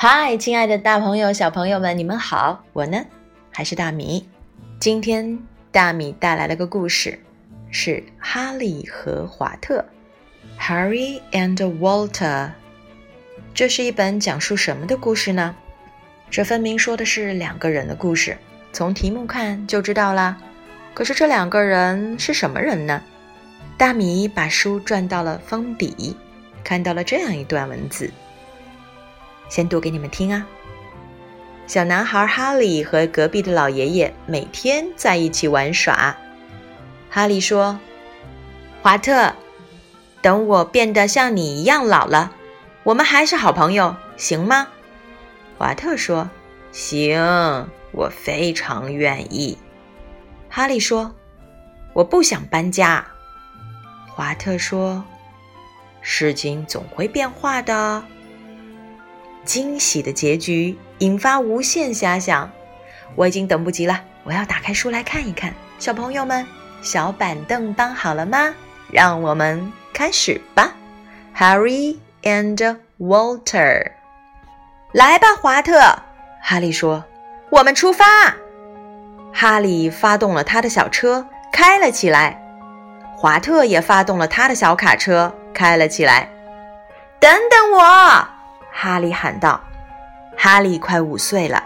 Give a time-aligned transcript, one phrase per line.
[0.00, 2.62] 嗨，亲爱的大朋友、小朋友们，你们好！
[2.72, 3.04] 我呢，
[3.50, 4.28] 还是大米。
[4.78, 5.36] 今天
[5.72, 7.18] 大米带来了个故事，
[7.72, 9.84] 是《哈利和华特》
[10.62, 12.50] （Harry and Walter）。
[13.52, 15.56] 这是一本讲述什么的故事呢？
[16.30, 18.38] 这分明说的是两个人的故事，
[18.72, 20.40] 从题目看就知道啦。
[20.94, 23.02] 可是这两个人是什么人呢？
[23.76, 26.16] 大米把书转到了封底，
[26.62, 28.08] 看到了这样一段文字。
[29.48, 30.46] 先读给你们听啊。
[31.66, 36.16] 小男孩哈利和隔壁的老爷爷每天在一起玩耍。
[37.10, 37.78] 哈利说
[38.82, 39.34] ：“华特，
[40.22, 42.32] 等我变得像你一样老了，
[42.84, 44.68] 我们还是好朋友，行吗？”
[45.58, 46.30] 华特说
[46.72, 49.58] ：“行，我非常愿意。”
[50.48, 51.14] 哈利说
[51.92, 53.06] ：“我不想搬家。”
[54.08, 55.04] 华特说
[56.00, 58.02] ：“事情总会变化的。”
[59.48, 62.50] 惊喜的结局引发无限遐想，
[63.14, 65.54] 我已经等不及了，我要打开书来看一看。
[65.78, 66.46] 小朋友们，
[66.82, 68.54] 小板凳搬好了吗？
[68.92, 70.74] 让我们开始吧。
[71.34, 73.92] Harry and Walter，
[74.92, 75.80] 来吧，华特。
[76.42, 77.02] 哈利说
[77.48, 78.04] ：“我们出发。”
[79.32, 82.38] 哈利发动了他的小车，开了起来。
[83.16, 86.28] 华特也发动了他的小卡车，开了起来。
[87.18, 88.28] 等等我。
[88.72, 89.60] 哈利喊道
[90.36, 91.62] ：“哈利快五岁了，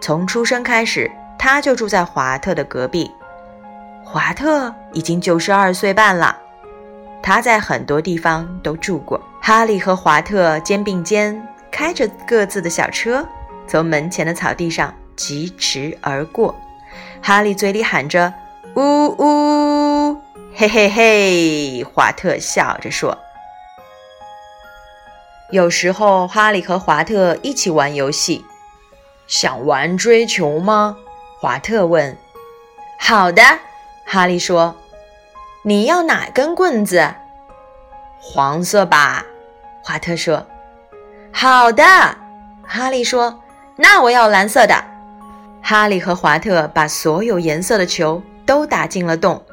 [0.00, 3.10] 从出生开始，他就住在华特的隔壁。
[4.04, 6.36] 华特已经九十二岁半了，
[7.22, 9.20] 他在很多地方都住过。
[9.40, 13.26] 哈利和华特肩并肩，开着各自的小车，
[13.66, 16.54] 从门前的草地上疾驰而过。
[17.22, 18.32] 哈利嘴里喊着
[18.76, 20.20] ：‘呜呜，
[20.54, 23.16] 嘿嘿嘿！’华特笑着说。”
[25.52, 28.42] 有时候，哈利和华特一起玩游戏。
[29.26, 30.96] 想玩追球吗？
[31.38, 32.16] 华特问。
[32.98, 33.42] 好的，
[34.06, 34.74] 哈利说。
[35.62, 37.06] 你要哪根棍子？
[38.18, 39.26] 黄色吧，
[39.82, 40.46] 华特说。
[41.30, 41.84] 好的，
[42.66, 43.42] 哈利说。
[43.76, 44.74] 那我要蓝色的。
[45.60, 49.44] 哈利和华特把所有颜色的球都打进了洞。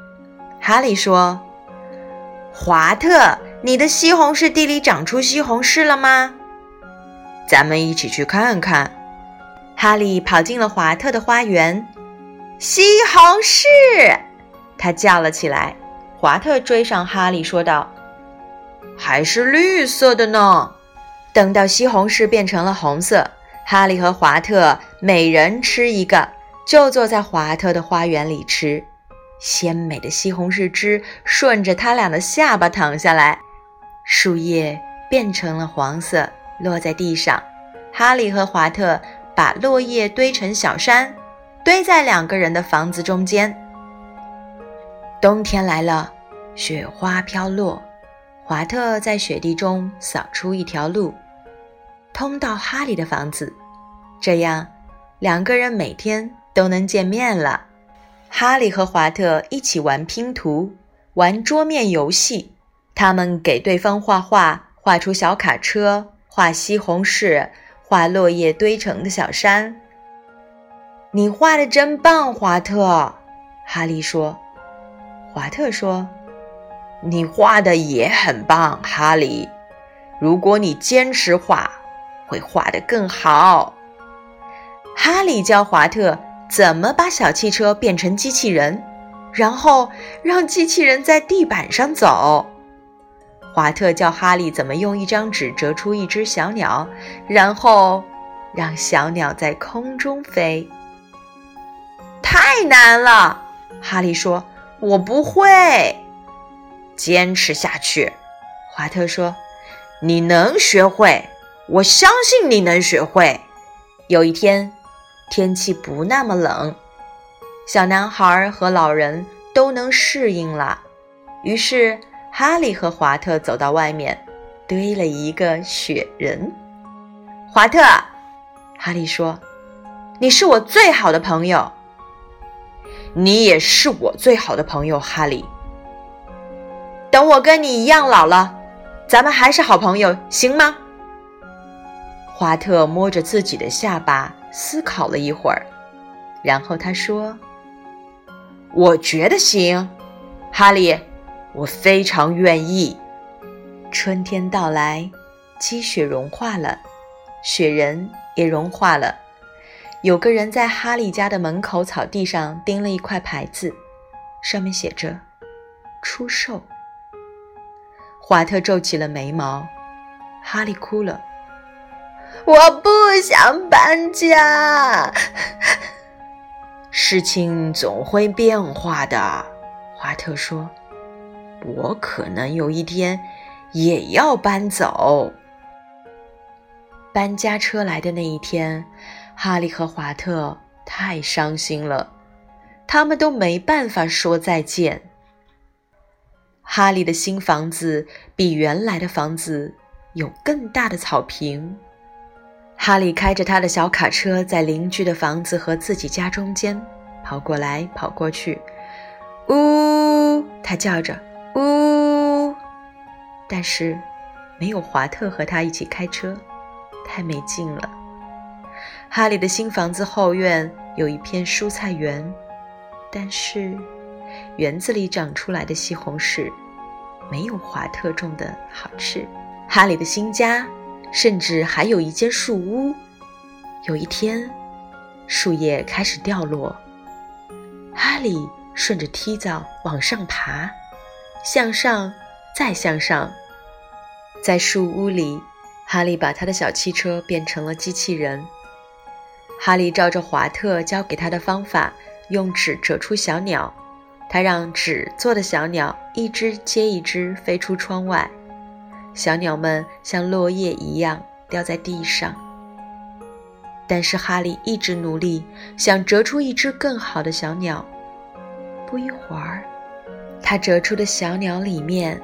[0.61, 1.41] 哈利说。
[2.53, 3.38] 华特。
[3.61, 6.33] 你的西红柿地里长出西红柿了吗？
[7.49, 8.95] 咱们一起去看看。
[9.75, 11.85] 哈利跑进了华特的花园。
[12.57, 12.81] 西
[13.11, 13.65] 红柿，
[14.77, 15.75] 他叫了起来。
[16.17, 17.89] 华特追上哈利，说道
[18.97, 20.71] ：“还是绿色的呢。”
[21.33, 23.29] 等到西红柿变成了红色，
[23.65, 26.29] 哈利和华特每人吃一个，
[26.65, 28.83] 就坐在华特的花园里吃。
[29.39, 33.39] 鲜美的西红柿汁顺着他俩的下巴淌下来。
[34.11, 36.27] 树叶变成了黄色，
[36.57, 37.41] 落在地上。
[37.93, 38.99] 哈利和华特
[39.35, 41.13] 把落叶堆成小山，
[41.63, 43.55] 堆在两个人的房子中间。
[45.21, 46.11] 冬天来了，
[46.55, 47.79] 雪花飘落。
[48.43, 51.13] 华特在雪地中扫出一条路，
[52.11, 53.53] 通到哈利的房子。
[54.19, 54.65] 这样，
[55.19, 57.67] 两个人每天都能见面了。
[58.27, 60.73] 哈利和华特一起玩拼图，
[61.13, 62.51] 玩桌面游戏。
[62.99, 67.47] 他们给对方画画，画出小卡车，画西红柿，
[67.81, 69.73] 画落叶堆成的小山。
[71.11, 73.15] 你画的真棒，华特。
[73.65, 74.38] 哈利说。
[75.33, 76.05] 华特说
[77.01, 79.47] ：“你画的也很棒，哈利。
[80.19, 81.71] 如果你坚持画，
[82.27, 83.73] 会画得更好。”
[84.93, 86.19] 哈利教华特
[86.51, 88.83] 怎么把小汽车变成机器人，
[89.31, 89.89] 然后
[90.21, 92.45] 让机器人在地板上走。
[93.53, 96.87] 华特教哈利怎么用一张纸折出一只小鸟，
[97.27, 98.03] 然后
[98.53, 100.69] 让小鸟在空中飞。
[102.21, 103.41] 太难了，
[103.81, 104.45] 哈利说
[104.79, 105.95] ：“我不会。”
[106.95, 108.13] 坚持下去，
[108.71, 109.35] 华特说
[110.01, 111.27] ：“你能学会，
[111.67, 113.41] 我相信你能学会。”
[114.07, 114.71] 有一天，
[115.31, 116.75] 天气不那么冷，
[117.68, 120.79] 小男孩和老人都能适应了，
[121.44, 122.00] 于是。
[122.39, 124.18] 哈利和华特走到外面，
[124.65, 126.50] 堆了一个雪人。
[127.51, 127.81] 华特，
[128.77, 129.38] 哈利说
[130.19, 131.69] ：“你是我最好的朋友。”
[133.13, 135.44] 你也是我最好的朋友，哈利。
[137.12, 138.56] 等我跟你一样老了，
[139.06, 140.77] 咱们还是好朋友，行吗？
[142.33, 145.65] 华特摸着自己的下巴，思考了一会儿，
[146.41, 147.38] 然后他说
[148.74, 149.89] ：“我觉得行，
[150.53, 150.97] 哈利。”
[151.54, 152.98] 我非常愿意。
[153.92, 155.10] 春天到来，
[155.60, 156.78] 积雪融化了，
[157.44, 159.16] 雪人也融化了。
[160.01, 163.74] 有个人在哈利家的门口草地上钉了一块牌子，
[164.42, 165.19] 上面写着
[166.01, 166.62] “出售”。
[168.22, 169.68] 华特皱起了眉毛，
[170.44, 171.19] 哈利哭了
[172.46, 172.90] ：“我不
[173.22, 175.12] 想搬家。
[176.92, 179.46] 事情总会变化的。”
[179.98, 180.69] 华特说
[181.65, 183.19] ：“我可能有一天
[183.73, 185.31] 也要搬走。”
[187.11, 188.85] 搬家车来的那一天，
[189.35, 192.11] 哈利和华特太伤心了，
[192.88, 195.01] 他们都没办法说再见。
[196.61, 199.73] 哈利的新房子比原来的房子
[200.13, 201.75] 有更大的草坪。
[202.77, 206.79] 哈利开着他的小卡车，在邻居的房子和自己家中间
[207.23, 208.62] 跑过来跑过去。
[209.50, 211.19] 呜，他叫着，
[213.50, 214.00] 但是
[214.60, 216.38] 没有华特和他一起开车。
[217.12, 217.90] 太没劲了。
[219.10, 222.31] 哈利的新房子后院有一片蔬菜园，
[223.12, 223.75] 但是
[224.57, 226.51] 园子里长出来的西红柿
[227.31, 229.28] 没有华特种的好吃。
[229.68, 230.68] 哈利的新家
[231.12, 232.94] 甚至还有一间树屋。
[233.88, 234.48] 有一天，
[235.25, 236.75] 树叶开始掉落，
[237.96, 238.38] 哈利
[238.75, 239.50] 顺着梯子
[239.84, 240.69] 往上爬，
[241.44, 242.13] 向上，
[242.59, 243.31] 再向上，
[244.44, 245.41] 在树屋里。
[245.85, 248.45] 哈利把他的小汽车变成了机器人。
[249.61, 251.94] 哈利照着华特教给他的方法，
[252.27, 253.73] 用纸折出小鸟。
[254.29, 258.29] 他让纸做的小鸟一只接一只飞出窗外，
[259.13, 262.35] 小鸟们像落叶一样掉在地上。
[263.88, 265.45] 但是哈利一直努力，
[265.77, 267.85] 想折出一只更好的小鸟。
[268.85, 269.63] 不一会儿，
[270.44, 272.21] 他折出的小鸟里面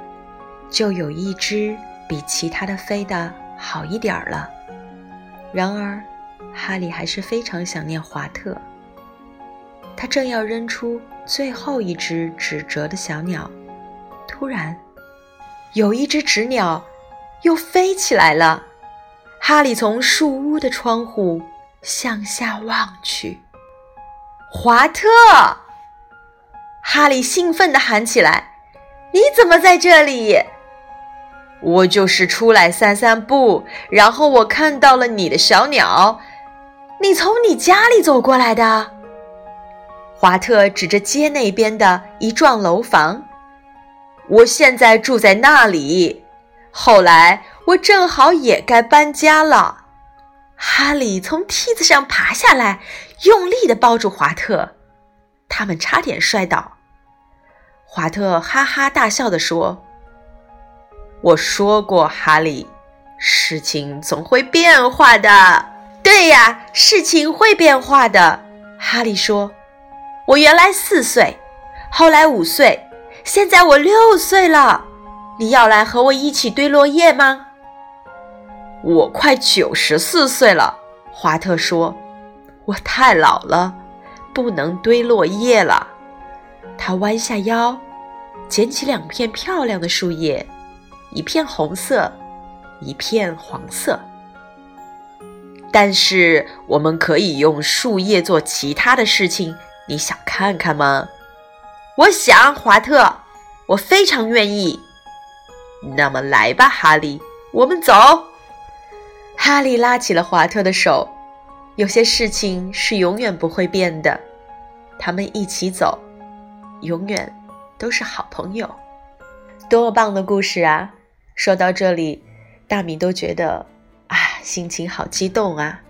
[0.69, 1.75] 就有一只
[2.07, 3.33] 比其他的飞的。
[3.57, 4.49] 好一点儿了。
[5.53, 6.03] 然而，
[6.53, 8.55] 哈利还是非常想念华特。
[9.95, 13.49] 他正要扔出最后一只纸折的小鸟，
[14.27, 14.77] 突然，
[15.73, 16.83] 有一只纸鸟
[17.43, 18.61] 又飞起来了。
[19.39, 21.41] 哈利从树屋的窗户
[21.81, 23.39] 向下望去，
[24.51, 25.07] 华特！
[26.83, 28.55] 哈利兴奋地喊起来
[29.13, 30.43] ：“你怎么在这里？”
[31.65, 36.19] 我就是出来散散步，然后我看到了你的小鸟。
[37.01, 38.91] 你从你家里走过来的。
[40.15, 43.23] 华特指着街那边的一幢楼房。
[44.29, 46.23] 我现在住在那里。
[46.69, 49.85] 后来我正好也该搬家了。
[50.55, 52.79] 哈利从梯子上爬下来，
[53.23, 54.69] 用力地抱住华特，
[55.49, 56.73] 他们差点摔倒。
[57.85, 59.84] 华特哈哈大笑地说。
[61.25, 62.67] 我说过，哈利，
[63.17, 65.65] 事情总会变化的。
[66.03, 68.39] 对呀，事情会变化的。
[68.77, 69.51] 哈利说
[70.27, 71.35] ：“我原来四岁，
[71.89, 72.79] 后来五岁，
[73.23, 74.85] 现在我六岁了。
[75.39, 77.47] 你要来和我一起堆落叶吗？”
[78.85, 80.77] 我快九十四岁了，
[81.11, 81.95] 华特说
[82.65, 83.73] ：“我太老了，
[84.31, 85.87] 不能堆落叶了。”
[86.77, 87.75] 他弯下腰，
[88.47, 90.45] 捡起两片漂亮的树叶。
[91.15, 92.11] 一片红色，
[92.81, 93.97] 一片黄色。
[95.71, 99.55] 但是我们可以用树叶做其他的事情，
[99.87, 101.07] 你想看看吗？
[101.97, 103.21] 我想，华特，
[103.67, 104.77] 我非常愿意。
[105.95, 107.21] 那么来吧，哈利，
[107.53, 107.93] 我们走。
[109.37, 111.09] 哈利拉起了华特的手。
[111.77, 114.19] 有些事情是永远不会变的，
[114.97, 115.97] 他们一起走，
[116.81, 117.33] 永远
[117.77, 118.69] 都是好朋友。
[119.69, 120.93] 多么棒的故事啊！
[121.35, 122.23] 说到这里，
[122.65, 123.65] 大米都觉得
[124.07, 125.81] 啊，心情好激动啊。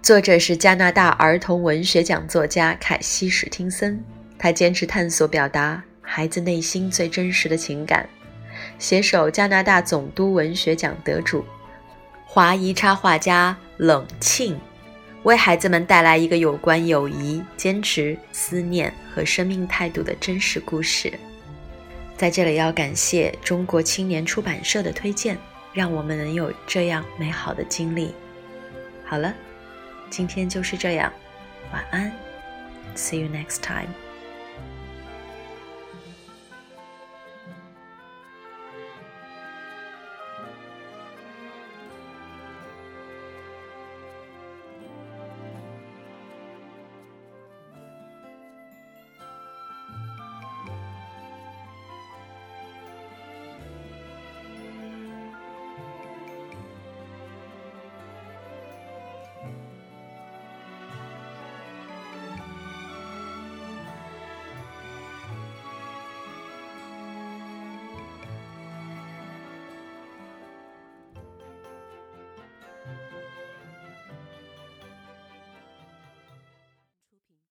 [0.00, 4.02] 作者是加拿大儿童文学奖作家凯西·史汀森，
[4.38, 8.08] 他坚持探索表达孩子内心最真实的情感，
[8.78, 11.44] 携手加拿大总督文学奖得主、
[12.24, 14.58] 华裔插画家冷庆，
[15.24, 21.12] 为孩子们带来一个有关友谊、坚持、思念和生命态度的真实故事。
[22.22, 25.36] 在这里要感谢中国青年出版社的推荐，
[25.72, 28.14] 让我们能有这样美好的经历。
[29.04, 29.34] 好了，
[30.08, 31.12] 今天就是这样，
[31.72, 32.12] 晚安
[32.94, 33.88] ，See you next time。